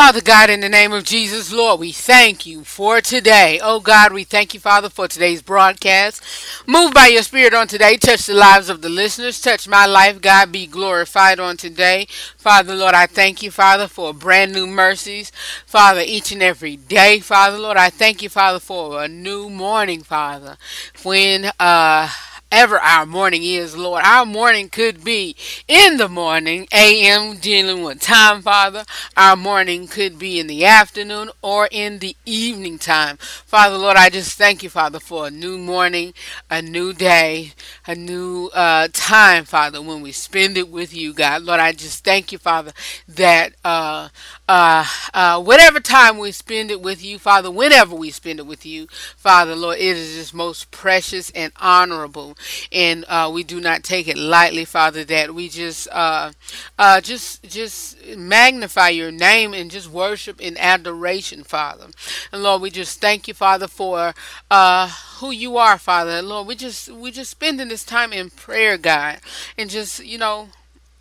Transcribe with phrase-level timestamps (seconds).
[0.00, 3.60] Father God, in the name of Jesus, Lord, we thank you for today.
[3.62, 6.22] Oh God, we thank you, Father, for today's broadcast.
[6.66, 7.98] Move by your Spirit on today.
[7.98, 9.42] Touch the lives of the listeners.
[9.42, 10.22] Touch my life.
[10.22, 12.06] God, be glorified on today.
[12.38, 15.30] Father, Lord, I thank you, Father, for brand new mercies.
[15.66, 20.02] Father, each and every day, Father, Lord, I thank you, Father, for a new morning,
[20.02, 20.56] Father.
[21.02, 22.08] When, uh,
[22.50, 24.02] ever our morning is, Lord.
[24.04, 25.36] Our morning could be
[25.68, 28.84] in the morning, a.m., dealing with time, Father.
[29.16, 33.16] Our morning could be in the afternoon or in the evening time.
[33.18, 36.12] Father, Lord, I just thank you, Father, for a new morning,
[36.50, 37.52] a new day,
[37.86, 41.42] a new uh, time, Father, when we spend it with you, God.
[41.42, 42.72] Lord, I just thank you, Father,
[43.08, 44.08] that uh,
[44.50, 48.66] uh, uh, whatever time we spend it with you, Father, whenever we spend it with
[48.66, 52.36] you, Father, Lord, it is just most precious and honorable,
[52.72, 55.04] and uh, we do not take it lightly, Father.
[55.04, 56.32] That we just, uh,
[56.80, 61.86] uh, just, just magnify your name and just worship in adoration, Father.
[62.32, 64.14] And Lord, we just thank you, Father, for
[64.50, 66.22] uh, who you are, Father.
[66.22, 69.20] Lord, we just, we just spending this time in prayer, God,
[69.56, 70.48] and just, you know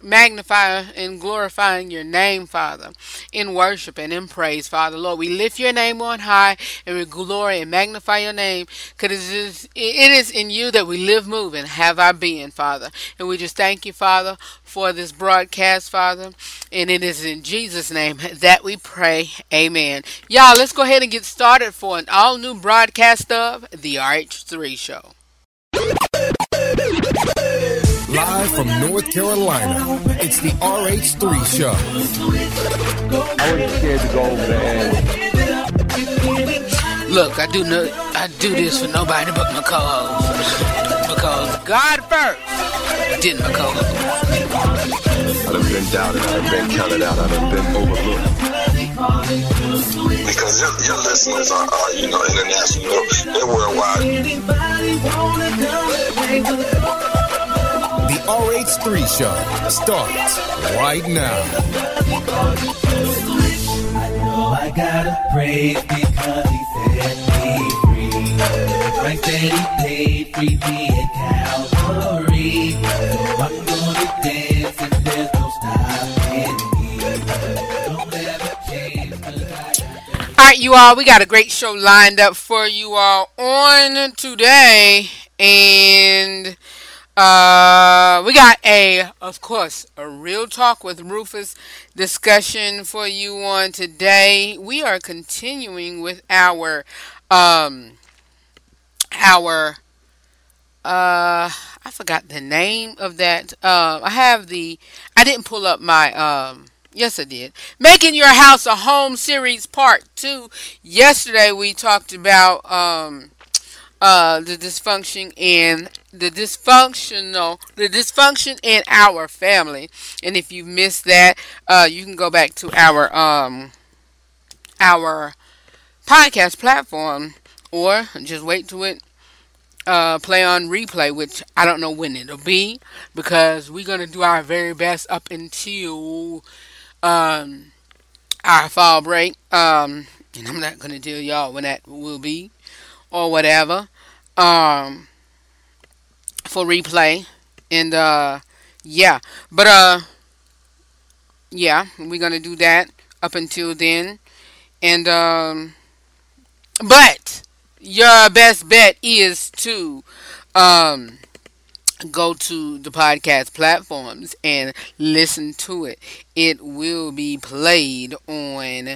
[0.01, 2.91] magnify and glorifying your name, Father,
[3.31, 4.97] in worship and in praise, Father.
[4.97, 9.29] Lord, we lift your name on high and we glory and magnify your name because
[9.29, 12.89] it is, it is in you that we live, move, and have our being, Father.
[13.17, 16.31] And we just thank you, Father, for this broadcast, Father.
[16.71, 19.29] And it is in Jesus' name that we pray.
[19.53, 20.03] Amen.
[20.27, 24.77] Y'all, let's go ahead and get started for an all new broadcast of The RH3
[24.77, 25.13] Show.
[28.09, 31.73] Live from North Carolina, it's the RH3 Show.
[33.37, 34.91] I wasn't scared to go over there.
[37.09, 40.59] Look, I do no, I do this for nobody but my co-host.
[41.07, 42.41] because God first,
[43.21, 43.95] then my co-host.
[45.45, 48.25] I've been doubted, I've been counted out, I've been overlooked.
[50.25, 54.01] Because your, your listeners are, are, you know, international, they're worldwide.
[58.29, 59.33] The RH3 Show
[59.69, 60.37] starts
[60.77, 61.41] right now.
[63.97, 68.13] I know I gotta praise because he set me free.
[68.99, 69.49] Price that he
[69.81, 72.53] paid, free me at Calvary.
[72.73, 72.87] So
[73.41, 76.89] I'm gonna dance and there's no stopping me.
[77.87, 82.19] Don't ever change 'cause I All right, you all, we got a great show lined
[82.19, 85.09] up for you all on today,
[85.39, 86.55] and
[87.19, 91.53] uh, we got a, of course, a real talk with Rufus
[91.93, 94.57] discussion for you on today.
[94.57, 96.85] We are continuing with our,
[97.29, 97.97] um,
[99.11, 99.77] our,
[100.85, 101.49] uh,
[101.83, 103.51] I forgot the name of that.
[103.61, 104.79] Uh, I have the,
[105.17, 107.51] I didn't pull up my, um, yes, I did.
[107.79, 110.49] Making Your House a Home series part two.
[110.81, 113.31] Yesterday we talked about, um,
[114.01, 119.89] uh, the dysfunction in the dysfunctional the dysfunction in our family.
[120.23, 121.35] And if you missed that
[121.67, 123.71] uh, you can go back to our um
[124.79, 125.33] our
[126.07, 127.35] podcast platform
[127.71, 129.01] or just wait to it
[129.87, 132.79] uh, play on replay which i don't know when it'll be
[133.15, 136.43] because we're to do our very best up until
[137.03, 137.71] um
[138.45, 140.07] our fall break um
[140.37, 142.51] and i'm not to tell y'all when that will be
[143.11, 143.89] or whatever.
[144.37, 145.08] Um
[146.49, 147.25] for replay
[147.69, 148.39] and uh
[148.83, 149.19] yeah
[149.51, 149.99] but uh
[151.51, 152.89] yeah we're gonna do that
[153.21, 154.19] up until then
[154.81, 155.73] and um
[156.87, 157.43] but
[157.79, 160.03] your best bet is to
[160.55, 161.17] um
[162.11, 165.99] go to the podcast platforms and listen to it.
[166.35, 168.87] It will be played on.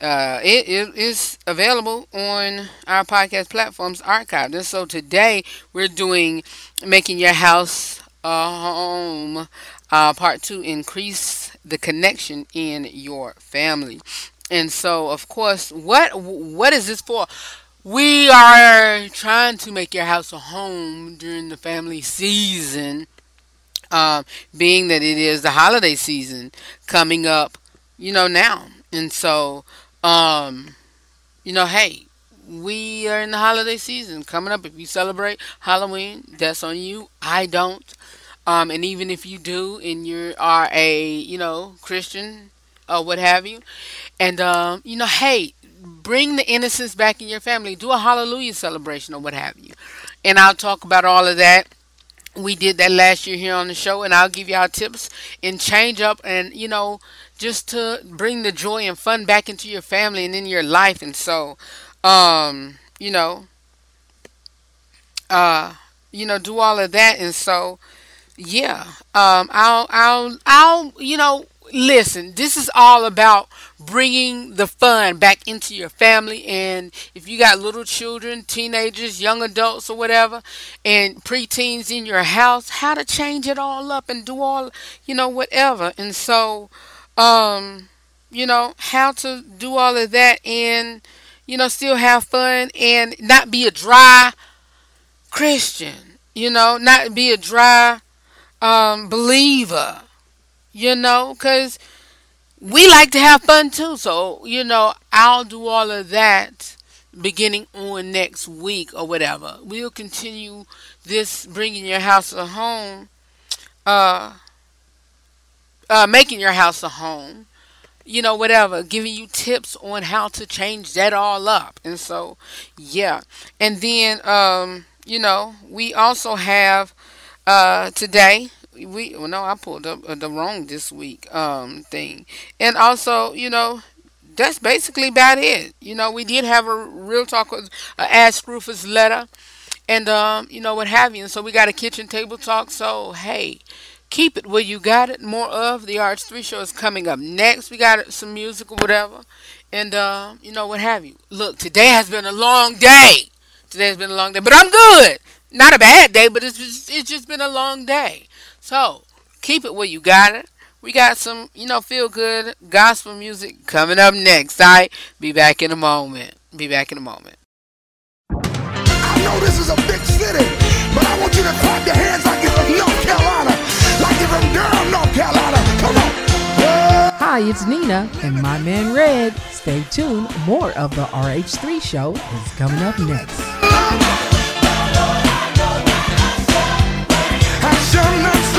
[0.00, 4.54] Uh, it, it is available on our podcast platforms archived.
[4.54, 5.42] And so today
[5.72, 6.42] we're doing
[6.86, 9.48] making your house a home.
[9.90, 14.00] Uh, part two: increase the connection in your family.
[14.50, 17.26] And so, of course, what what is this for?
[17.84, 23.08] We are trying to make your house a home during the family season,
[23.90, 24.24] um,
[24.56, 26.52] being that it is the holiday season
[26.86, 27.58] coming up,
[27.98, 28.66] you know, now.
[28.92, 29.64] And so,
[30.04, 30.76] um,
[31.44, 32.04] you know, hey,
[32.48, 34.66] we are in the holiday season coming up.
[34.66, 37.08] If you celebrate Halloween, that's on you.
[37.22, 37.94] I don't.
[38.46, 42.50] Um, and even if you do, and you are a, you know, Christian
[42.88, 43.60] or what have you,
[44.20, 47.74] and, um, you know, hey, bring the innocence back in your family.
[47.74, 49.74] Do a hallelujah celebration or what have you.
[50.24, 51.68] And I'll talk about all of that
[52.34, 55.10] we did that last year here on the show, and I'll give y'all tips
[55.42, 57.00] and change up and, you know,
[57.36, 61.02] just to bring the joy and fun back into your family and in your life.
[61.02, 61.58] And so,
[62.02, 63.46] um, you know,
[65.28, 65.74] uh,
[66.10, 67.18] you know, do all of that.
[67.18, 67.78] And so,
[68.36, 68.84] yeah,
[69.14, 72.34] um, I'll, I'll, I'll, you know, listen.
[72.34, 73.48] This is all about
[73.78, 76.44] bringing the fun back into your family.
[76.46, 80.42] And if you got little children, teenagers, young adults, or whatever,
[80.84, 84.70] and preteens in your house, how to change it all up and do all,
[85.04, 85.92] you know, whatever.
[85.98, 86.70] And so,
[87.16, 87.88] um,
[88.30, 91.02] you know, how to do all of that and,
[91.46, 94.32] you know, still have fun and not be a dry
[95.30, 98.00] Christian, you know, not be a dry
[98.60, 100.02] um, believer,
[100.72, 101.78] you know, because
[102.60, 103.96] we like to have fun too.
[103.96, 106.76] So, you know, I'll do all of that
[107.20, 109.58] beginning on next week or whatever.
[109.62, 110.64] We'll continue
[111.04, 113.08] this bringing your house a home,
[113.84, 114.34] uh,
[115.90, 117.46] uh, making your house a home,
[118.04, 121.80] you know, whatever, giving you tips on how to change that all up.
[121.84, 122.36] And so,
[122.78, 123.20] yeah.
[123.60, 126.94] And then, um, you know, we also have
[127.46, 128.50] uh, today.
[128.74, 132.24] We well, no, I pulled up uh, the wrong this week um, thing,
[132.58, 133.82] and also, you know,
[134.36, 135.74] that's basically about it.
[135.80, 139.28] You know, we did have a real talk with uh, Ask Rufus letter,
[139.88, 141.24] and um, you know what have you.
[141.24, 142.70] And so we got a kitchen table talk.
[142.70, 143.58] So hey,
[144.10, 145.20] keep it where you got it.
[145.20, 147.70] More of the RH3 show is coming up next.
[147.70, 149.22] We got some music or whatever,
[149.72, 151.16] and uh, you know what have you.
[151.30, 153.28] Look, today has been a long day.
[153.70, 155.18] Today's been a long day, but I'm good.
[155.50, 158.26] Not a bad day, but it's just, it's just been a long day.
[158.72, 159.04] So
[159.42, 160.48] keep it where you got it.
[160.80, 164.58] We got some, you know, feel good gospel music coming up next.
[164.62, 164.90] All right,
[165.20, 166.36] be back in a moment.
[166.56, 167.36] Be back in a moment.
[168.30, 170.48] I know this is a big city,
[170.94, 173.50] but I want you to clap your hands like you're from North Carolina,
[174.00, 175.58] like you're from Durham, North Carolina.
[175.78, 176.10] Come on.
[176.58, 177.10] Yeah.
[177.18, 179.36] Hi, it's Nina and my man Red.
[179.50, 180.34] Stay tuned.
[180.46, 183.38] More of the RH3 show is coming up next.
[187.64, 188.51] I shall not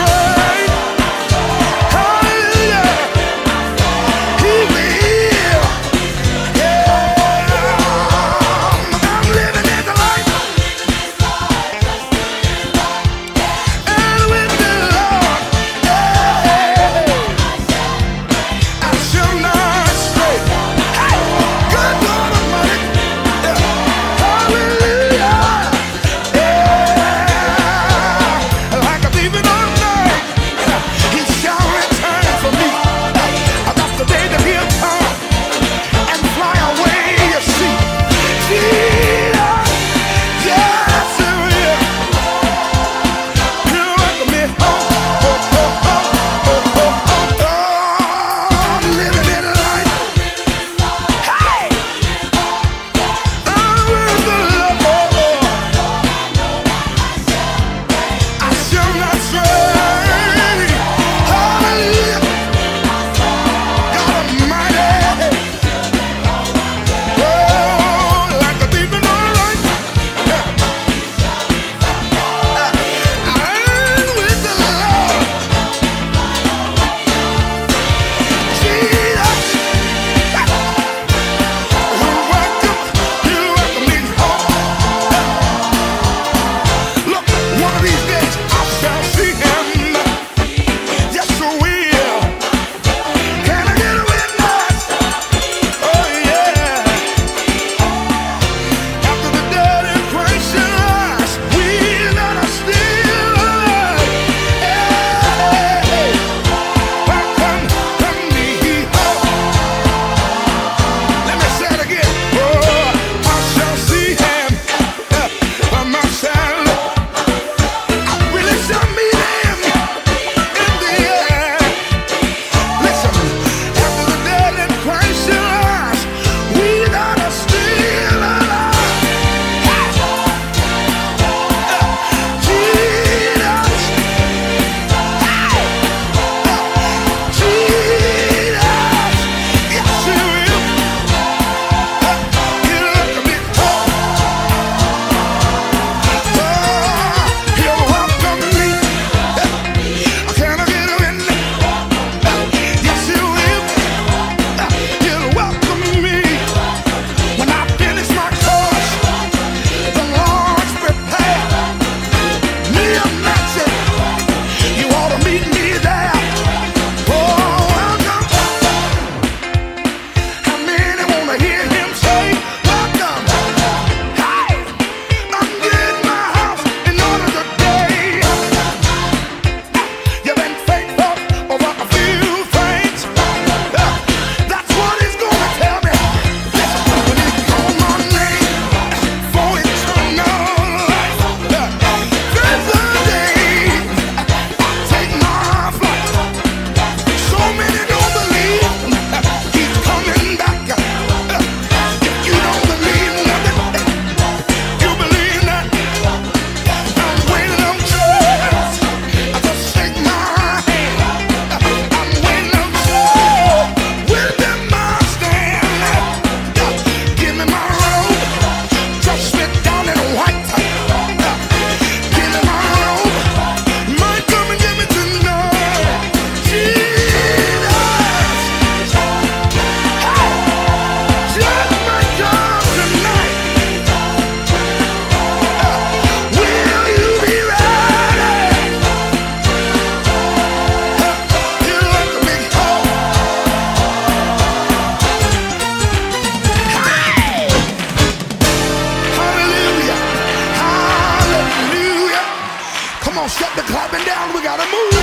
[254.24, 254.94] down, we gotta move.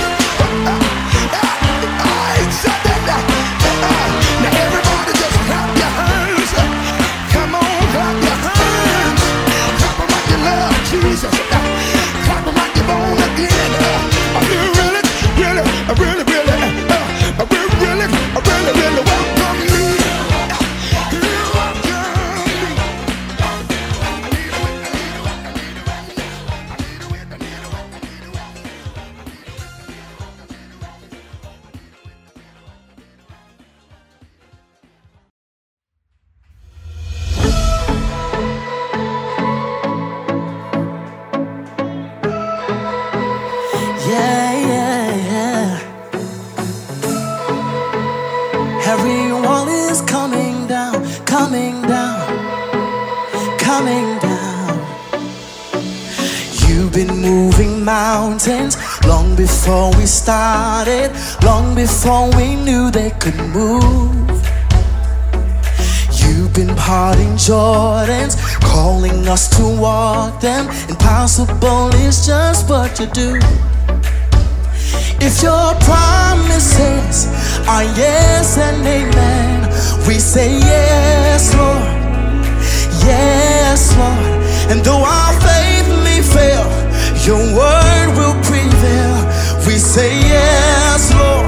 [4.41, 6.51] Now everybody just clap your hands.
[7.33, 9.21] Come on, clap your hands.
[10.11, 11.35] Like you love Jesus.
[12.57, 13.71] Like you're born again.
[14.49, 15.03] Really,
[15.37, 15.63] really,
[15.99, 16.57] really, really?
[16.89, 17.70] Uh, uh,
[61.81, 64.29] me all we knew they could move.
[66.19, 70.67] You've been parting Jordans, calling us to walk them.
[70.89, 73.39] Impossible is just what you do.
[75.27, 77.27] If your promises
[77.67, 79.69] are yes and amen,
[80.07, 81.93] we say yes, Lord.
[83.09, 84.71] Yes, Lord.
[84.71, 86.67] And though our faith may fail,
[87.25, 89.17] your word will prevail.
[89.65, 91.40] We say yes, Lord.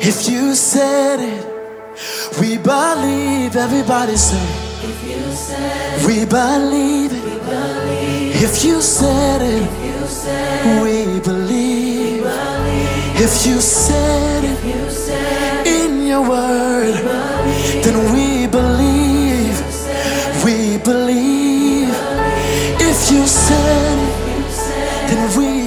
[0.00, 1.44] If you said it,
[2.40, 3.56] we believe.
[3.56, 4.46] Everybody say,
[4.84, 7.28] If you said it, we believe it.
[8.40, 9.68] If you said it,
[10.82, 12.22] we believe.
[13.20, 16.94] If you said it in your word,
[17.82, 19.58] then we believe.
[20.44, 21.90] We believe.
[22.80, 25.57] If you said it, then we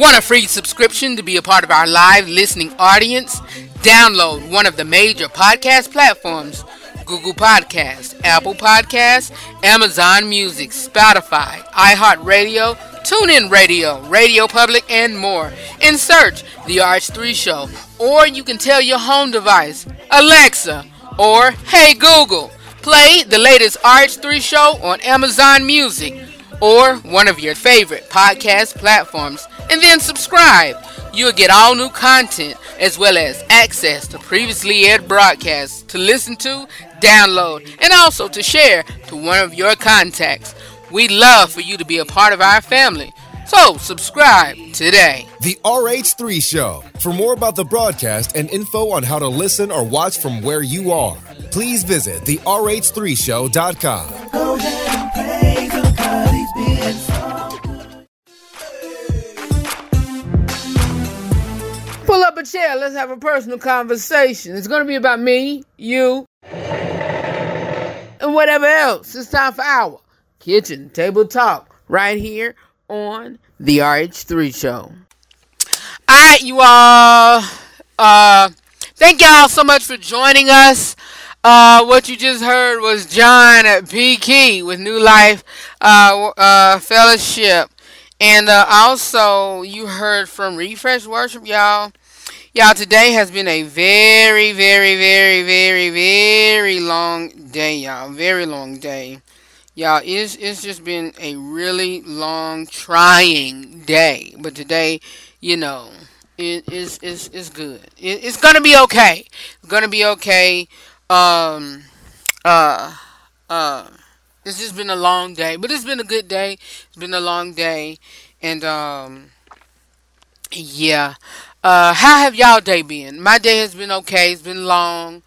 [0.00, 3.38] Want a free subscription to be a part of our live listening audience?
[3.82, 6.64] Download one of the major podcast platforms
[7.04, 9.30] Google Podcasts, Apple Podcasts,
[9.62, 15.52] Amazon Music, Spotify, iHeartRadio, TuneIn Radio, Radio Public, and more.
[15.82, 17.68] And search The RH3 Show.
[17.98, 20.86] Or you can tell your home device, Alexa,
[21.18, 26.26] or Hey Google, play the latest RH3 Show on Amazon Music
[26.60, 30.76] or one of your favorite podcast platforms, and then subscribe.
[31.12, 36.36] You'll get all new content as well as access to previously aired broadcasts to listen
[36.36, 36.66] to,
[37.00, 40.54] download, and also to share to one of your contacts.
[40.90, 43.12] We'd love for you to be a part of our family.
[43.46, 45.26] So, subscribe today.
[45.40, 46.84] The RH3 Show.
[47.00, 50.62] For more about the broadcast and info on how to listen or watch from where
[50.62, 51.16] you are,
[51.50, 54.30] please visit the RH3Show.com.
[54.30, 55.90] Go ahead and praise him
[62.30, 62.76] up a chair.
[62.76, 64.54] Let's have a personal conversation.
[64.54, 69.16] It's going to be about me, you, and whatever else.
[69.16, 70.00] It's time for our
[70.38, 72.54] kitchen table talk right here
[72.88, 74.92] on the RH3 show.
[76.08, 77.42] All right, you all.
[77.98, 78.50] Uh,
[78.94, 80.94] thank y'all so much for joining us.
[81.42, 85.42] Uh, what you just heard was John at P Key with New Life
[85.80, 87.70] uh, uh, Fellowship.
[88.20, 91.90] And uh, also, you heard from Refresh Worship, y'all.
[92.52, 98.10] Y'all, today has been a very, very, very, very, very long day, y'all.
[98.10, 99.20] Very long day.
[99.74, 104.34] Y'all, it's, it's just been a really long, trying day.
[104.38, 105.00] But today,
[105.40, 105.90] you know,
[106.38, 107.82] it is it's, it's good.
[107.98, 109.26] It, it's gonna be okay.
[109.60, 110.66] It's gonna be okay.
[111.08, 111.84] Um,
[112.44, 112.96] uh,
[113.48, 113.88] uh,
[114.44, 116.54] it's just been a long day, but it's been a good day.
[116.54, 117.98] It's been a long day,
[118.42, 119.30] and um,
[120.52, 121.14] yeah.
[121.62, 123.20] Uh, how have y'all day been?
[123.20, 124.32] My day has been okay.
[124.32, 125.22] It's been long.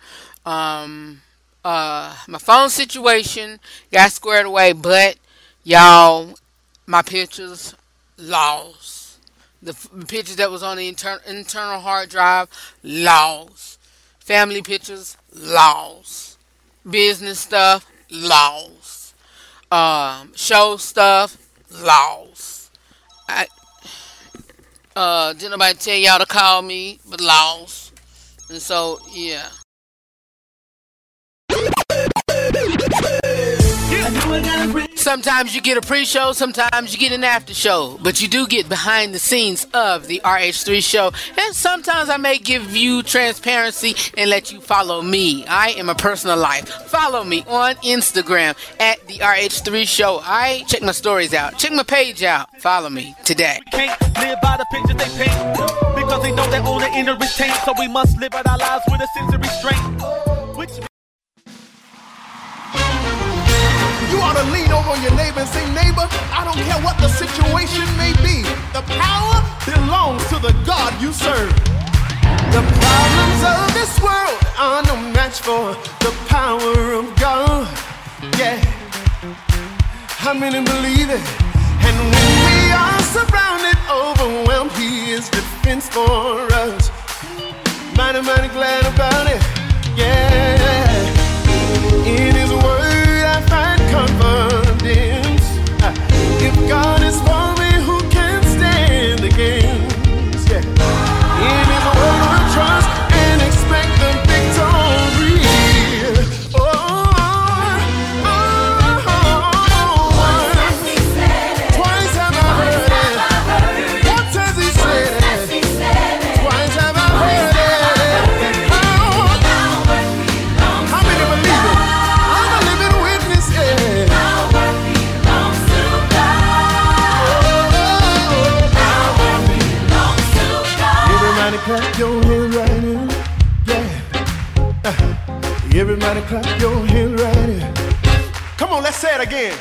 [0.46, 1.22] Um,
[1.64, 3.60] uh, my phone situation
[3.92, 5.18] got squared away, but
[5.64, 6.34] y'all,
[6.88, 7.76] my pictures
[8.18, 9.20] lost.
[9.62, 12.50] The f- pictures that was on the inter- internal hard drive
[12.82, 13.80] lost.
[14.20, 16.40] Family pictures lost.
[16.90, 19.14] Business stuff lost.
[19.72, 21.38] Um, show stuff
[21.72, 22.33] lost.
[24.96, 27.94] Uh didn't nobody tell y'all to call me, but lost.
[28.50, 29.50] And so yeah.
[35.04, 38.70] Sometimes you get a pre-show, sometimes you get an after show, but you do get
[38.70, 41.12] behind the scenes of the RH3 show.
[41.38, 45.46] And sometimes I may give you transparency and let you follow me.
[45.46, 46.70] I am a personal life.
[46.88, 50.22] Follow me on Instagram at the RH3 show.
[50.24, 51.58] I check my stories out.
[51.58, 52.48] Check my page out.
[52.62, 53.60] Follow me today.
[53.72, 57.20] can't live by the they paint because they know own inner.
[57.20, 60.93] So we must live out our lives with a sense of restraint.
[64.14, 67.02] You ought to lean over on your neighbor and say, neighbor, I don't care what
[67.02, 68.46] the situation may be.
[68.70, 71.50] The power belongs to the God you serve.
[72.54, 75.74] The problems of this world are no match for
[76.06, 77.66] the power of God.
[78.38, 78.62] Yeah.
[80.22, 81.24] How many believe it?
[81.82, 86.92] And when we are surrounded, overwhelmed, He is defense for us.
[87.98, 89.42] Mighty, mighty glad about it.
[89.98, 90.54] Yeah.
[92.06, 92.33] In
[93.94, 95.46] confidence.
[96.42, 97.43] If God is for
[139.24, 139.54] again.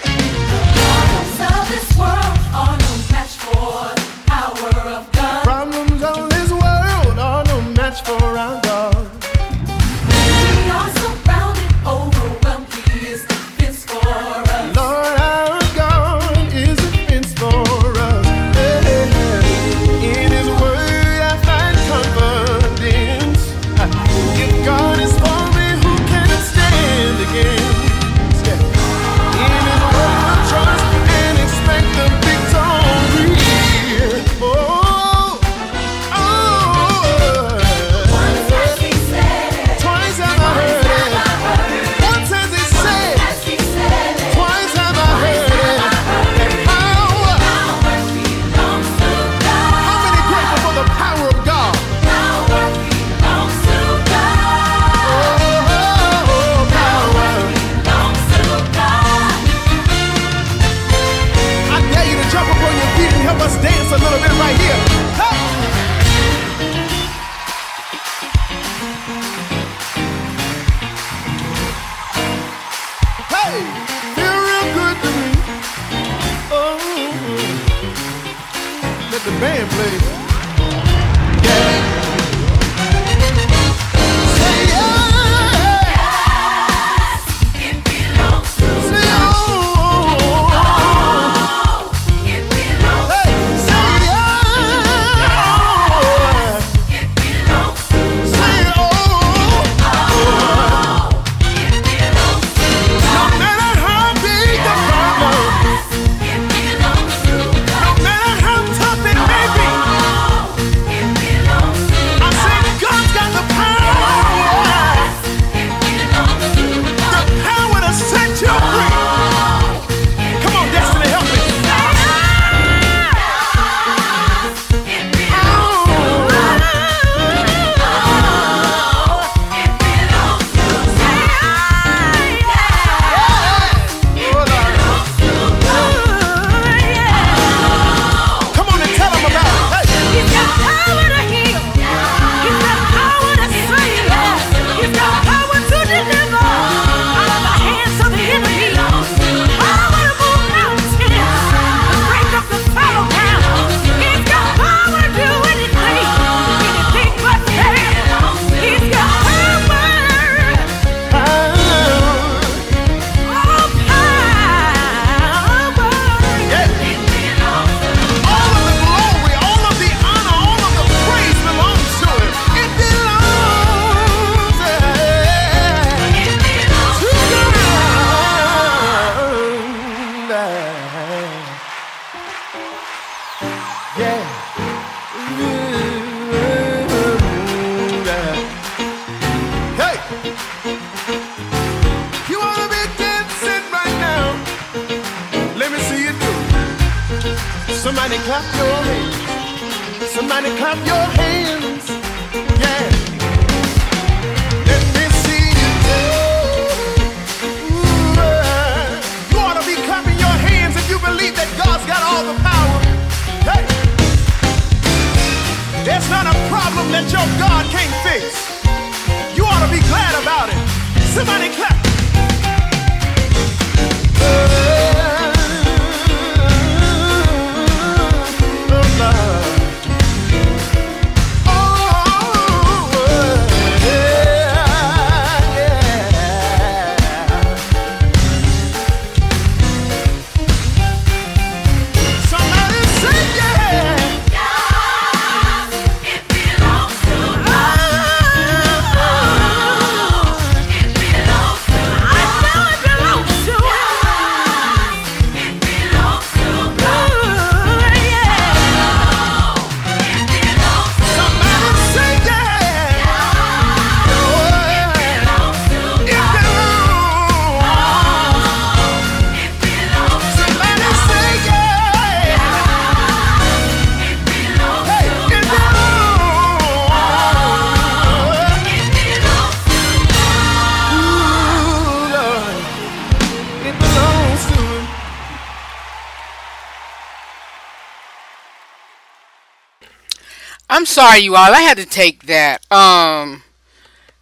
[290.74, 291.54] I'm sorry, you all.
[291.54, 292.64] I had to take that.
[292.72, 293.42] Um,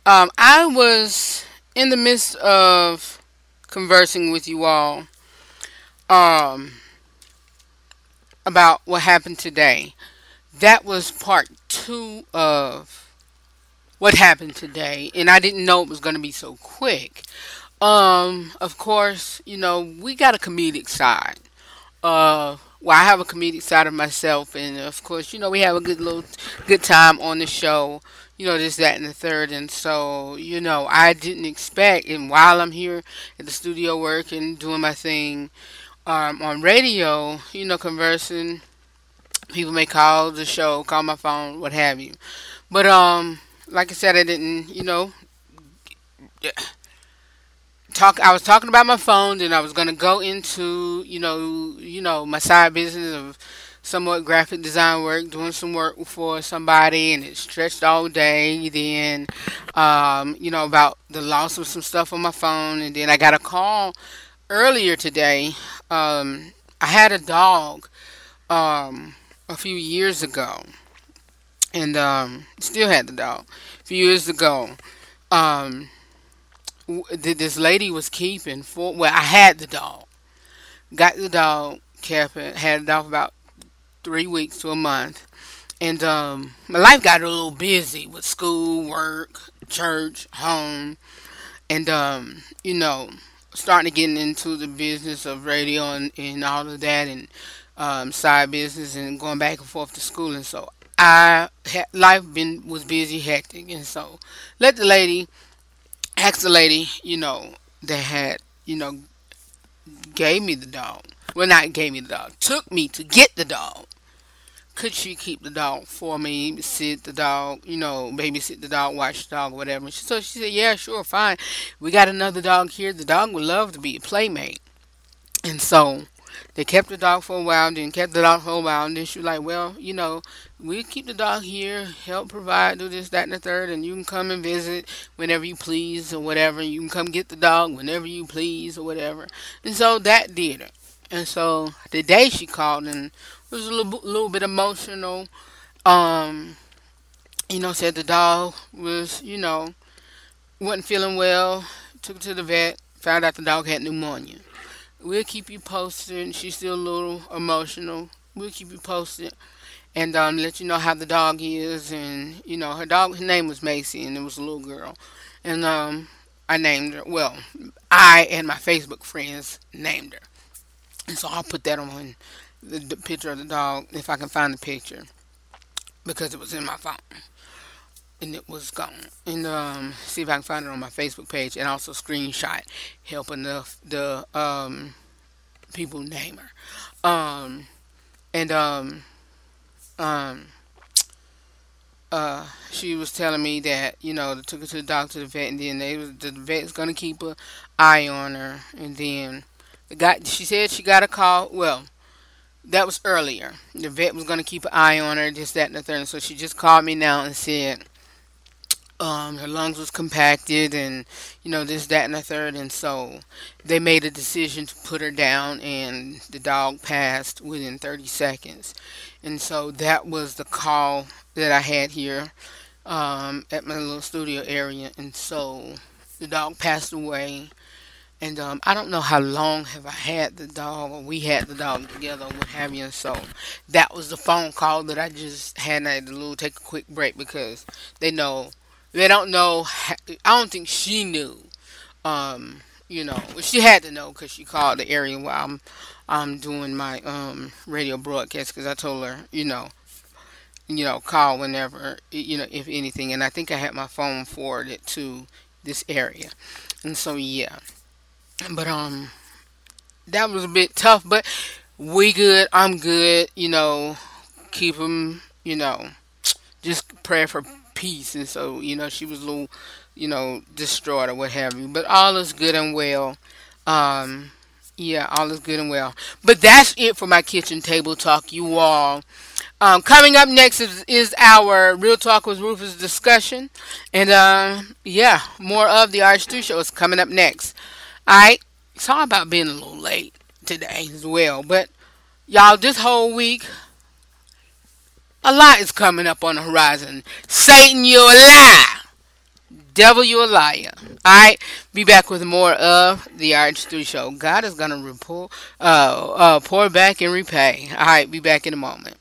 [0.04, 1.44] um, I was
[1.76, 3.22] in the midst of
[3.68, 5.06] conversing with you all.
[6.08, 6.72] Um,
[8.44, 9.94] about what happened today.
[10.58, 13.08] That was part two of
[14.00, 17.22] what happened today, and I didn't know it was going to be so quick.
[17.80, 21.38] Um, of course, you know we got a comedic side.
[22.02, 25.60] Uh, well, I have a comedic side of myself, and of course, you know we
[25.60, 26.24] have a good little
[26.66, 28.00] good time on the show.
[28.38, 32.08] You know this, that, and the third, and so you know I didn't expect.
[32.08, 33.02] And while I'm here
[33.38, 35.50] at the studio working, doing my thing,
[36.06, 38.60] um, on radio, you know, conversing.
[39.52, 42.12] People may call the show, call my phone, what have you.
[42.70, 45.12] But um, like I said, I didn't, you know,
[47.94, 48.20] talk.
[48.20, 52.00] I was talking about my phone, and I was gonna go into, you know, you
[52.02, 53.38] know, my side business of
[53.82, 58.68] somewhat graphic design work, doing some work for somebody, and it stretched all day.
[58.68, 59.26] Then,
[59.74, 63.16] um, you know, about the loss of some stuff on my phone, and then I
[63.16, 63.94] got a call
[64.48, 65.52] earlier today.
[65.90, 67.88] Um, I had a dog
[68.48, 69.14] um,
[69.48, 70.62] a few years ago,
[71.72, 73.46] and um, still had the dog
[73.80, 74.70] a few years ago.
[76.90, 78.94] Um, w- th- this lady was keeping for.
[78.94, 80.04] Well, I had the dog,
[80.94, 83.32] got the dog, kept it, had it off about
[84.02, 85.26] three weeks to a month,
[85.80, 90.96] and um, my life got a little busy with school, work, church, home,
[91.68, 93.10] and um, you know,
[93.54, 97.28] starting to get into the business of radio and, and all of that, and
[97.76, 102.24] um, side business, and going back and forth to school, and so I had life
[102.34, 104.18] been was busy, hectic, and so
[104.58, 105.28] let the lady
[106.20, 109.00] ask the lady, you know, that had you know
[110.14, 111.04] gave me the dog.
[111.34, 113.86] Well, not gave me the dog, took me to get the dog.
[114.74, 118.96] Could she keep the dog for me, sit the dog, you know, babysit the dog,
[118.96, 119.90] watch the dog, whatever?
[119.90, 121.36] So she said, yeah, sure, fine.
[121.78, 122.92] We got another dog here.
[122.92, 124.60] The dog would love to be a playmate.
[125.44, 126.04] And so
[126.54, 128.96] they kept the dog for a while, then kept the dog for a while, and
[128.96, 130.22] then she was like, well, you know,
[130.62, 133.94] we keep the dog here, help provide, do this, that, and the third, and you
[133.94, 136.62] can come and visit whenever you please or whatever.
[136.62, 139.26] You can come get the dog whenever you please or whatever.
[139.64, 140.72] And so that did it.
[141.10, 143.10] And so the day she called and
[143.50, 145.28] was a little, little bit emotional.
[145.84, 146.56] Um,
[147.48, 149.74] you know, said the dog was, you know,
[150.60, 151.64] wasn't feeling well.
[152.02, 152.80] Took it to the vet.
[153.00, 154.36] Found out the dog had pneumonia.
[155.02, 156.34] We'll keep you posted.
[156.34, 158.10] She's still a little emotional.
[158.34, 159.32] We'll keep you posted
[159.94, 161.92] and um, let you know how the dog is.
[161.92, 164.96] And you know, her dog, her name was Macy, and it was a little girl.
[165.44, 166.08] And um,
[166.48, 167.02] I named her.
[167.06, 167.36] Well,
[167.90, 170.20] I and my Facebook friends named her.
[171.08, 172.14] And so I'll put that on
[172.62, 175.02] the, the picture of the dog if I can find the picture
[176.04, 176.94] because it was in my phone
[178.20, 179.06] and it was gone.
[179.26, 182.62] And um, see if I can find it on my Facebook page and also screenshot
[183.04, 184.94] helping the the um,
[185.72, 187.08] people name her.
[187.08, 187.66] Um,
[188.32, 189.04] and um,
[190.00, 190.46] um,
[192.10, 195.26] uh, she was telling me that you know they took her to the doctor, the
[195.26, 197.36] vet, and then they was the vet's gonna keep an
[197.78, 199.44] eye on her, and then
[199.88, 201.50] the guy she said she got a call.
[201.52, 201.84] Well,
[202.64, 203.54] that was earlier.
[203.74, 206.08] The vet was gonna keep an eye on her, just that, and the third.
[206.08, 207.84] So she just called me now and said
[209.00, 211.06] um, her lungs was compacted and
[211.42, 213.20] you know this that and the third and so
[213.64, 218.74] they made a decision to put her down and the dog passed within 30 seconds
[219.22, 222.32] and so that was the call that i had here
[222.86, 225.74] um, at my little studio area and so
[226.18, 227.48] the dog passed away
[228.22, 231.46] and um, I don't know how long have I had the dog or we had
[231.46, 232.84] the dog together or what have you.
[232.84, 233.16] And so
[233.70, 235.86] that was the phone call that I just had.
[235.86, 237.64] I had to little take a quick break because
[237.98, 238.50] they know
[238.92, 239.66] they don't know.
[240.24, 241.38] I don't think she knew.
[242.04, 245.60] Um, you know, she had to know because she called the area while I'm
[246.08, 249.68] I'm doing my um radio broadcast because I told her, you know,
[250.66, 253.12] you know, call whenever, you know, if anything.
[253.12, 255.26] And I think I had my phone forwarded to
[255.64, 256.30] this area,
[256.82, 257.58] and so yeah.
[258.50, 259.10] But um,
[260.06, 261.02] that was a bit tough.
[261.04, 261.26] But
[261.78, 262.48] we good.
[262.52, 263.28] I'm good.
[263.34, 263.96] You know,
[264.50, 265.22] keep them.
[265.44, 265.90] You know,
[266.62, 267.42] just pray for
[267.80, 268.14] peace.
[268.14, 269.48] And so, you know, she was a little,
[269.94, 271.66] you know, distraught or what have you.
[271.66, 273.16] But all is good and well.
[273.66, 274.32] Um,
[274.76, 275.94] yeah, all is good and well.
[276.22, 279.02] But that's it for my kitchen table talk, you all.
[279.62, 283.48] Um, coming up next is, is our Real Talk with Rufus discussion.
[283.94, 287.56] And uh, yeah, more of the RH3 show is coming up next.
[288.08, 288.42] Alright,
[288.76, 290.14] sorry about being a little late
[290.44, 291.42] today as well.
[291.42, 291.70] But
[292.26, 293.46] y'all, this whole week,
[295.22, 297.02] a lot is coming up on the horizon.
[297.28, 298.64] Satan, you're a liar.
[299.74, 300.72] Devil, you're a liar.
[301.04, 301.36] All right,
[301.72, 304.10] be back with more of the RH3 show.
[304.10, 305.28] God is going to
[305.60, 307.68] uh, uh, pour back and repay.
[307.78, 308.96] All right, be back in a moment.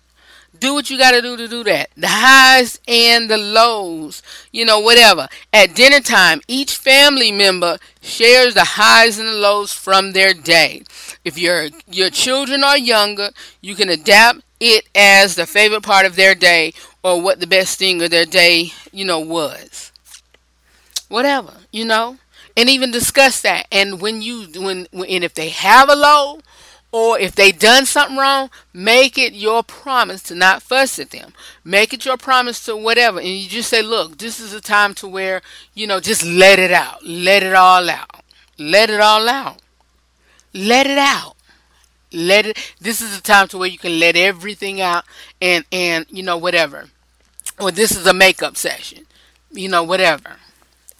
[0.58, 1.90] Do what you got to do to do that.
[1.96, 4.22] The highs and the lows,
[4.52, 5.28] you know, whatever.
[5.52, 10.82] At dinner time, each family member shares the highs and the lows from their day.
[11.24, 13.30] If your your children are younger,
[13.60, 16.72] you can adapt it as the favorite part of their day
[17.02, 19.92] or what the best thing of their day, you know, was.
[21.08, 22.18] Whatever, you know,
[22.58, 23.68] and even discuss that.
[23.70, 26.40] And when you when, when and if they have a low
[26.90, 31.34] or if they done something wrong, make it your promise to not fuss at them.
[31.62, 34.92] Make it your promise to whatever, and you just say, "Look, this is a time
[34.94, 35.40] to where
[35.72, 38.24] you know, just let it out, let it all out,
[38.58, 39.62] let it all out,
[40.52, 41.36] let it out."
[42.10, 45.04] let it this is a time to where you can let everything out
[45.42, 46.86] and and you know whatever.
[47.60, 49.04] Or this is a makeup session.
[49.52, 50.38] You know whatever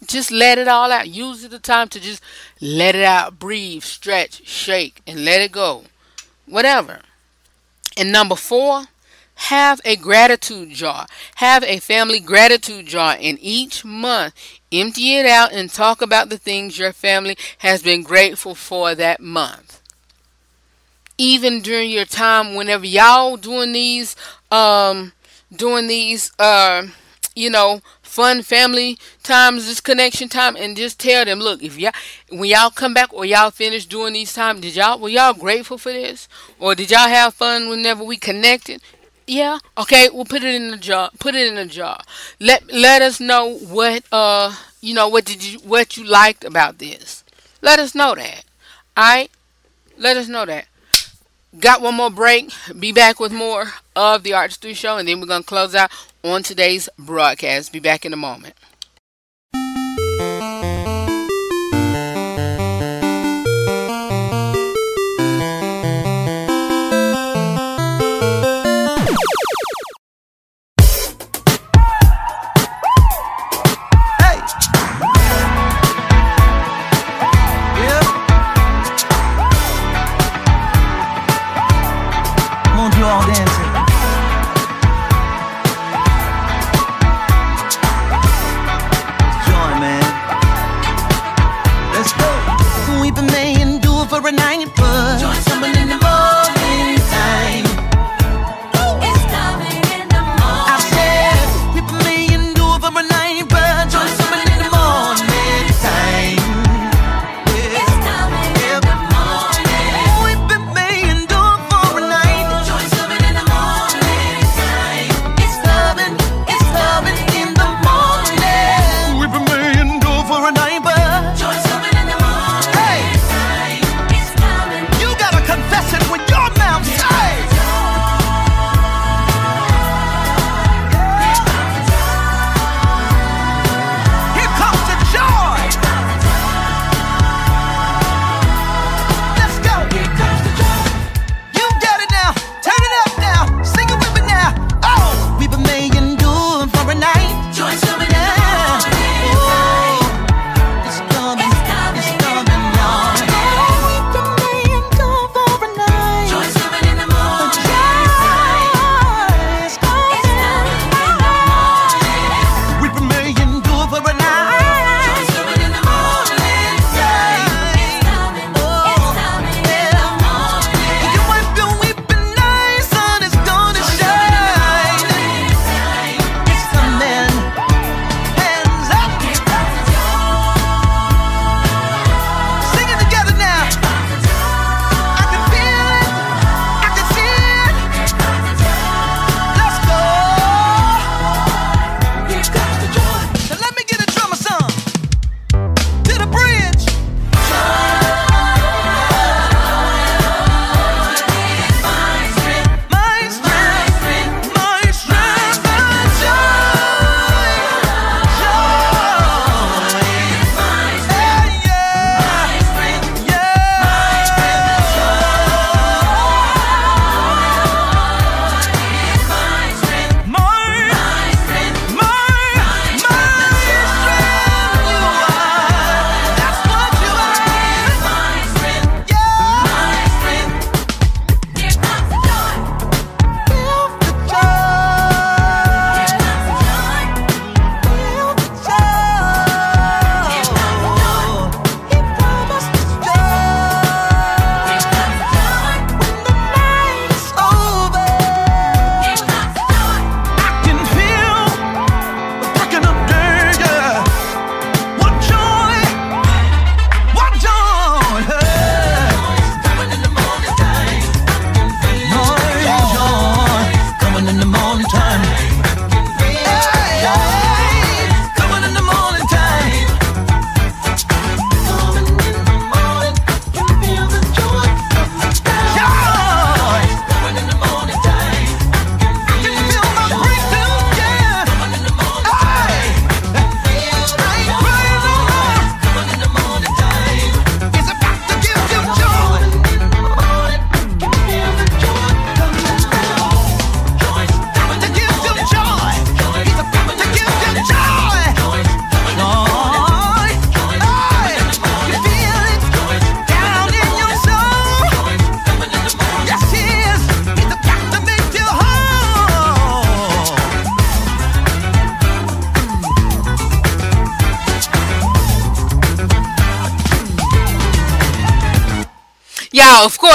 [0.06, 1.08] just let it all out.
[1.08, 2.22] Use the time to just
[2.60, 5.84] let it out breathe stretch shake and let it go.
[6.46, 7.00] Whatever.
[7.96, 8.84] And number four
[9.34, 11.06] have a gratitude jar.
[11.36, 13.16] Have a family gratitude jar.
[13.20, 14.34] And each month
[14.72, 19.20] empty it out and talk about the things your family has been grateful for that
[19.20, 19.80] month.
[21.16, 24.14] Even during your time whenever y'all doing these
[24.50, 25.12] um
[25.54, 26.86] doing these uh
[27.34, 27.80] you know
[28.18, 31.92] fun family times this connection time and just tell them look if y'all
[32.30, 35.78] when y'all come back or y'all finish doing these times did y'all were y'all grateful
[35.78, 36.28] for this?
[36.58, 38.82] Or did y'all have fun whenever we connected?
[39.28, 42.00] Yeah okay we'll put it in the jar put it in a jar.
[42.40, 46.78] Let let us know what uh you know what did you what you liked about
[46.78, 47.22] this.
[47.62, 48.42] Let us know that.
[48.96, 49.30] All right
[49.96, 50.66] let us know that.
[51.60, 52.50] Got one more break.
[52.78, 53.66] Be back with more
[53.96, 55.90] of the RH3 show, and then we're going to close out
[56.28, 57.72] on today's broadcast.
[57.72, 58.54] Be back in a moment.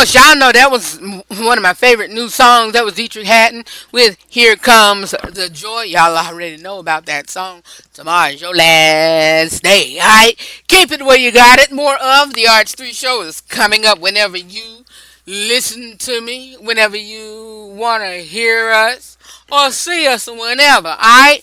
[0.04, 1.00] course, y'all know that was
[1.30, 2.74] one of my favorite new songs.
[2.74, 5.84] That was Dietrich Hatton with Here Comes the Joy.
[5.84, 7.64] Y'all already know about that song.
[7.94, 9.98] Tomorrow's your last day.
[10.02, 10.34] All right?
[10.68, 11.72] Keep it where you got it.
[11.72, 14.84] More of the RH3 show is coming up whenever you
[15.26, 19.18] listen to me, whenever you want to hear us
[19.50, 20.90] or see us, whenever.
[20.90, 21.40] All right?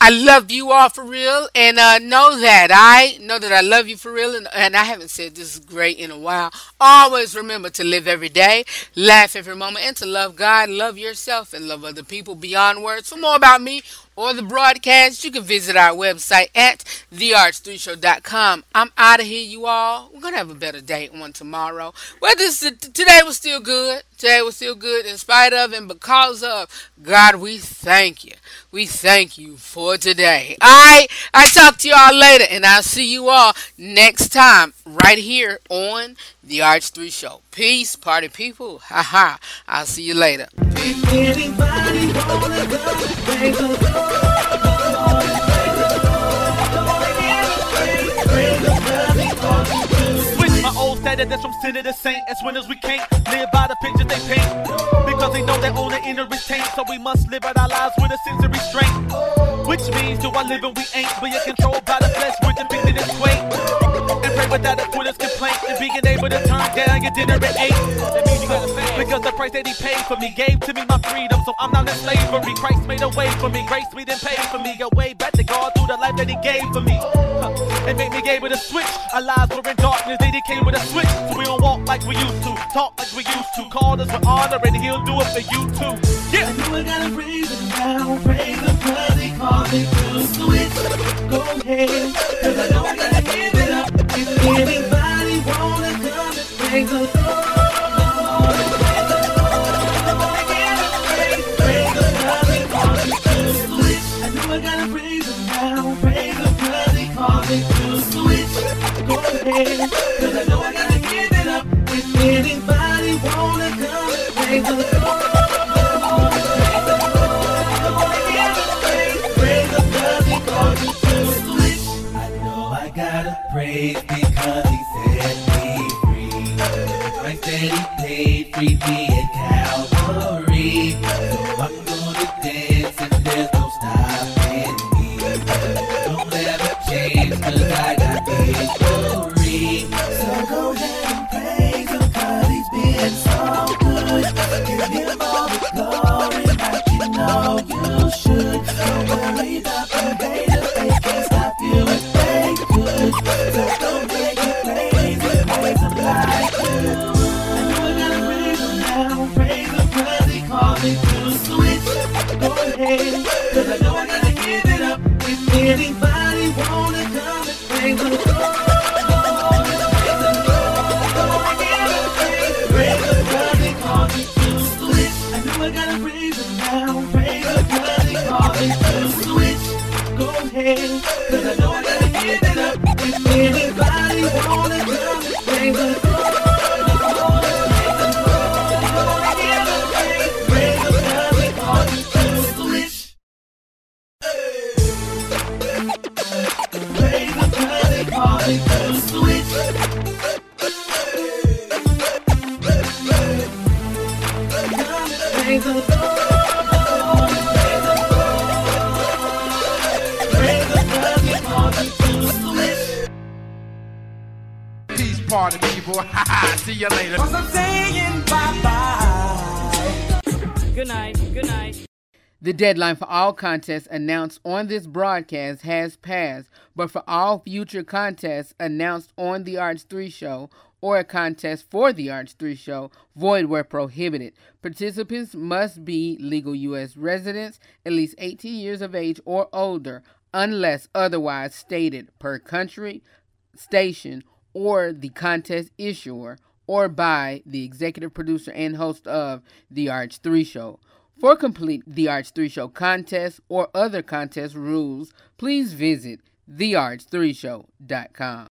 [0.00, 3.88] I love you all for real, and uh, know that I know that I love
[3.88, 6.52] you for real, and, and I haven't said this is great in a while.
[6.78, 8.64] Always remember to live every day,
[8.94, 13.08] laugh every moment, and to love God, love yourself, and love other people beyond words.
[13.08, 13.82] For more about me
[14.16, 18.64] or the broadcast, you can visit our website at therh3show.com.
[18.74, 20.10] I'm out of here, you all.
[20.12, 21.94] We're gonna have a better day on tomorrow.
[22.20, 24.02] Well, this today was still good.
[24.24, 27.34] Today was still good in spite of and because of God.
[27.36, 28.32] We thank you.
[28.72, 30.56] We thank you for today.
[30.62, 35.58] I I talk to y'all later, and I'll see you all next time right here
[35.68, 37.42] on the RH3 Show.
[37.50, 38.78] Peace, party people.
[38.84, 39.38] Ha ha.
[39.68, 40.48] I'll see you later.
[51.06, 52.22] Old that's from sinner to the saint.
[52.28, 54.48] As winners we can't live by the pictures they paint.
[55.04, 57.94] Because they know they own the inner is so we must live out our lives
[58.00, 59.68] with a sense of restraint.
[59.68, 61.12] Which means do I live and we ain't?
[61.20, 63.44] But you're controlled by the flesh we're depicted as quaint
[64.24, 65.58] and pray without a quitter's complaint.
[65.68, 67.80] And being able to turn down your dinner at eight.
[68.96, 71.40] Because the price that he paid for me gave to me my freedom.
[71.44, 72.54] So I'm not in slavery.
[72.56, 73.60] Christ made a way for me.
[73.68, 74.72] Grace me then paid for me.
[74.80, 76.96] A way back to God through the life that he gave for me.
[77.84, 78.88] And make me able to switch.
[79.12, 80.16] Our lives were in darkness.
[80.20, 81.12] They came with a switch.
[81.28, 82.52] So we don't walk like we used to.
[82.72, 83.62] Talk like we used to.
[83.70, 85.94] Call us with honor and he'll do it for you too.
[86.34, 86.46] Yeah.
[86.46, 90.76] I know I gotta praise him now, praise him 'cause he called me to switch.
[91.32, 93.88] Go ahead, 'cause I know I gotta give it up.
[94.16, 97.44] If anybody wanna come and praise the Lord.
[104.46, 104.86] I gotta
[105.46, 105.94] now,
[107.50, 108.54] to switch.
[109.08, 109.90] Go ahead,
[110.20, 110.53] 'cause I know
[123.54, 123.94] free.
[128.86, 131.03] Me at Calvary.
[222.64, 228.54] Deadline for all contests announced on this broadcast has passed, but for all future contests
[228.58, 230.48] announced on the RH3 show
[230.80, 234.32] or a contest for the RH3 show, void where prohibited.
[234.62, 236.96] Participants must be legal U.S.
[236.96, 240.02] residents, at least 18 years of age or older,
[240.32, 243.02] unless otherwise stated per country,
[243.54, 250.46] station, or the contest issuer, or by the executive producer and host of The RH3
[250.46, 250.80] Show.
[251.20, 258.42] For complete The RH3 Show contest or other contest rules, please visit therh3show.com.